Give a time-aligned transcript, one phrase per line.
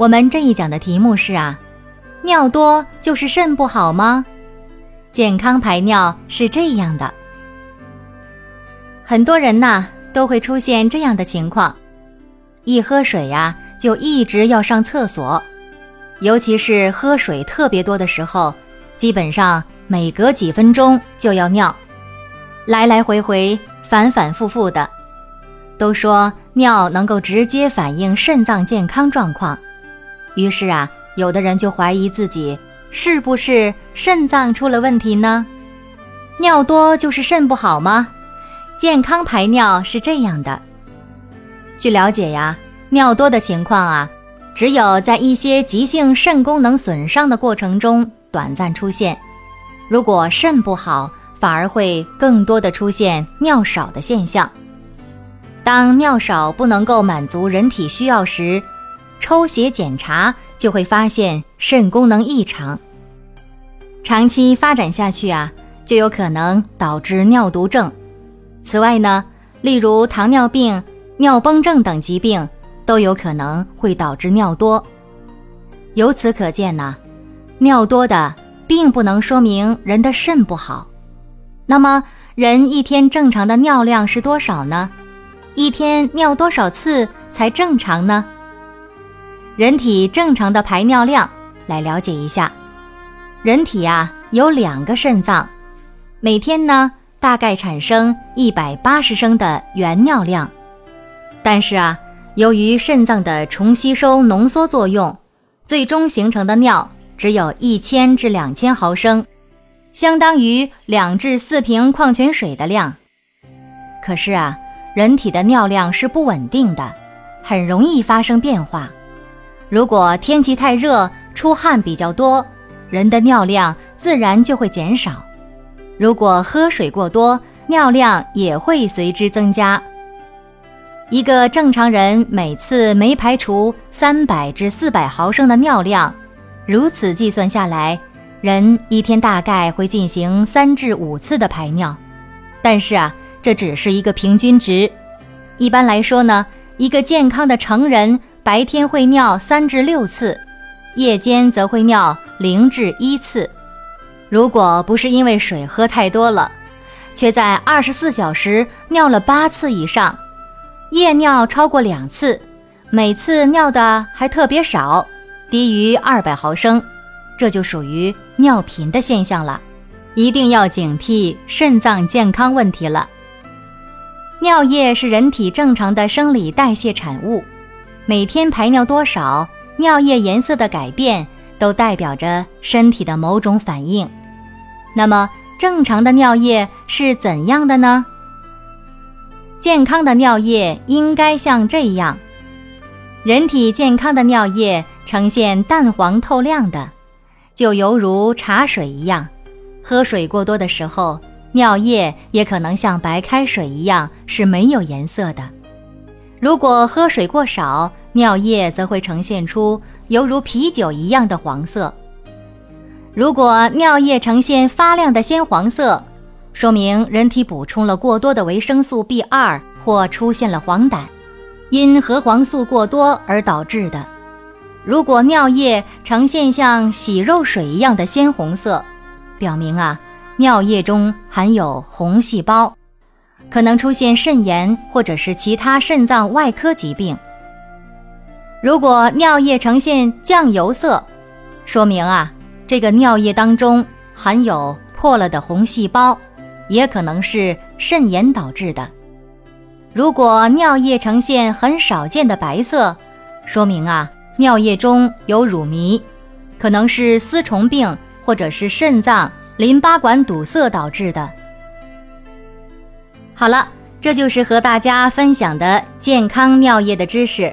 [0.00, 1.60] 我们这一讲的题目是啊，
[2.22, 4.24] 尿多就是肾不好吗？
[5.12, 7.12] 健康排尿是这样的，
[9.04, 11.76] 很多人呐都会出现这样的情况，
[12.64, 15.42] 一喝水呀就一直要上厕所，
[16.20, 18.54] 尤其是喝水特别多的时候，
[18.96, 21.76] 基本上每隔几分钟就要尿，
[22.64, 24.88] 来来回回反反复复的，
[25.76, 29.58] 都说尿能够直接反映肾脏健康状况。
[30.34, 32.58] 于是啊，有的人就怀疑自己
[32.90, 35.44] 是不是肾脏出了问题呢？
[36.38, 38.08] 尿多就是肾不好吗？
[38.78, 40.60] 健康排尿是这样的。
[41.76, 42.56] 据了解呀，
[42.88, 44.08] 尿多的情况啊，
[44.54, 49.18] 只有在一些急性肾功能损伤的过程中短暂出现。
[49.88, 54.50] 如果肾不好，反而会更多的出现尿少的现象。
[55.62, 58.62] 当尿少不能够满足人体需要时，
[59.20, 62.76] 抽血检查就会发现肾功能异常，
[64.02, 65.52] 长期发展下去啊，
[65.84, 67.92] 就有可能导致尿毒症。
[68.64, 69.24] 此外呢，
[69.60, 70.82] 例如糖尿病、
[71.18, 72.48] 尿崩症等疾病
[72.84, 74.84] 都有可能会导致尿多。
[75.94, 76.96] 由此可见呢，
[77.58, 78.34] 尿多的
[78.66, 80.86] 并不能说明人的肾不好。
[81.66, 82.02] 那么，
[82.34, 84.90] 人一天正常的尿量是多少呢？
[85.54, 88.24] 一天尿多少次才正常呢？
[89.56, 91.28] 人体正常的排尿量，
[91.66, 92.50] 来了解一下。
[93.42, 95.46] 人体啊有两个肾脏，
[96.20, 100.48] 每天呢大概产生一百八十升的原尿量。
[101.42, 101.98] 但是啊，
[102.36, 105.16] 由于肾脏的重吸收浓缩作用，
[105.66, 106.88] 最终形成的尿
[107.18, 109.26] 只有一千至两千毫升，
[109.92, 112.94] 相当于两至四瓶矿泉水的量。
[114.02, 114.56] 可是啊，
[114.94, 116.94] 人体的尿量是不稳定的，
[117.42, 118.88] 很容易发生变化。
[119.70, 122.44] 如果天气太热，出汗比较多，
[122.90, 125.24] 人的尿量自然就会减少。
[125.96, 127.38] 如果喝水过多，
[127.68, 129.80] 尿量也会随之增加。
[131.08, 136.12] 一个正常人每次没排除三百至四百毫升的尿量，
[136.66, 137.96] 如此计算下来，
[138.40, 141.96] 人一天大概会进行三至五次的排尿。
[142.60, 144.90] 但是啊，这只是一个平均值。
[145.58, 146.44] 一般来说呢，
[146.76, 148.18] 一个健康的成人。
[148.50, 150.36] 白天会尿三至六次，
[150.96, 153.48] 夜间则会尿零至一次。
[154.28, 156.50] 如果不是因为水喝太多了，
[157.14, 160.18] 却在二十四小时尿了八次以上，
[160.90, 162.40] 夜尿超过两次，
[162.90, 165.06] 每次尿的还特别少，
[165.48, 166.82] 低于二百毫升，
[167.38, 169.60] 这就属于尿频的现象了，
[170.16, 173.08] 一定要警惕肾脏健康问题了。
[174.40, 177.44] 尿液是人体正常的生理代谢产物。
[178.10, 181.24] 每天排尿多少，尿液颜色的改变
[181.60, 184.10] 都代表着身体的某种反应。
[184.96, 188.04] 那么，正常的尿液是怎样的呢？
[189.60, 192.18] 健康的尿液应该像这样：
[193.22, 196.90] 人体健康的尿液呈现淡黄透亮的，
[197.54, 199.28] 就犹如茶水一样。
[199.84, 201.20] 喝水过多的时候，
[201.52, 205.48] 尿液也可能像白开水一样是没有颜色的。
[206.40, 211.92] 如果喝水过少，尿液则会呈现出犹如啤酒一样的黄色。
[213.14, 216.02] 如果尿液呈现发亮的鲜黄色，
[216.52, 221.02] 说明人体补充了过多的维生素 B 二或出现了黄疸，
[221.70, 224.04] 因核黄素过多而导致的。
[224.84, 228.84] 如果尿液呈现像洗肉水一样的鲜红色，
[229.38, 230.00] 表明啊，
[230.36, 232.74] 尿液中含有红细胞，
[233.50, 237.16] 可能出现肾炎或者是其他肾脏外科疾病。
[238.62, 241.02] 如果尿液呈现酱油色，
[241.64, 242.30] 说明啊，
[242.66, 243.84] 这个尿液当中
[244.14, 246.18] 含有破了的红细胞，
[246.68, 248.86] 也可能是肾炎导致的。
[249.94, 252.94] 如果尿液呈现很少见的白色，
[253.46, 256.00] 说明啊，尿液中有乳糜，
[256.58, 261.30] 可能是丝虫病或者是肾脏淋巴管堵塞导致的。
[263.34, 263.66] 好了，
[264.02, 267.52] 这就是和大家分享的健康尿液的知识。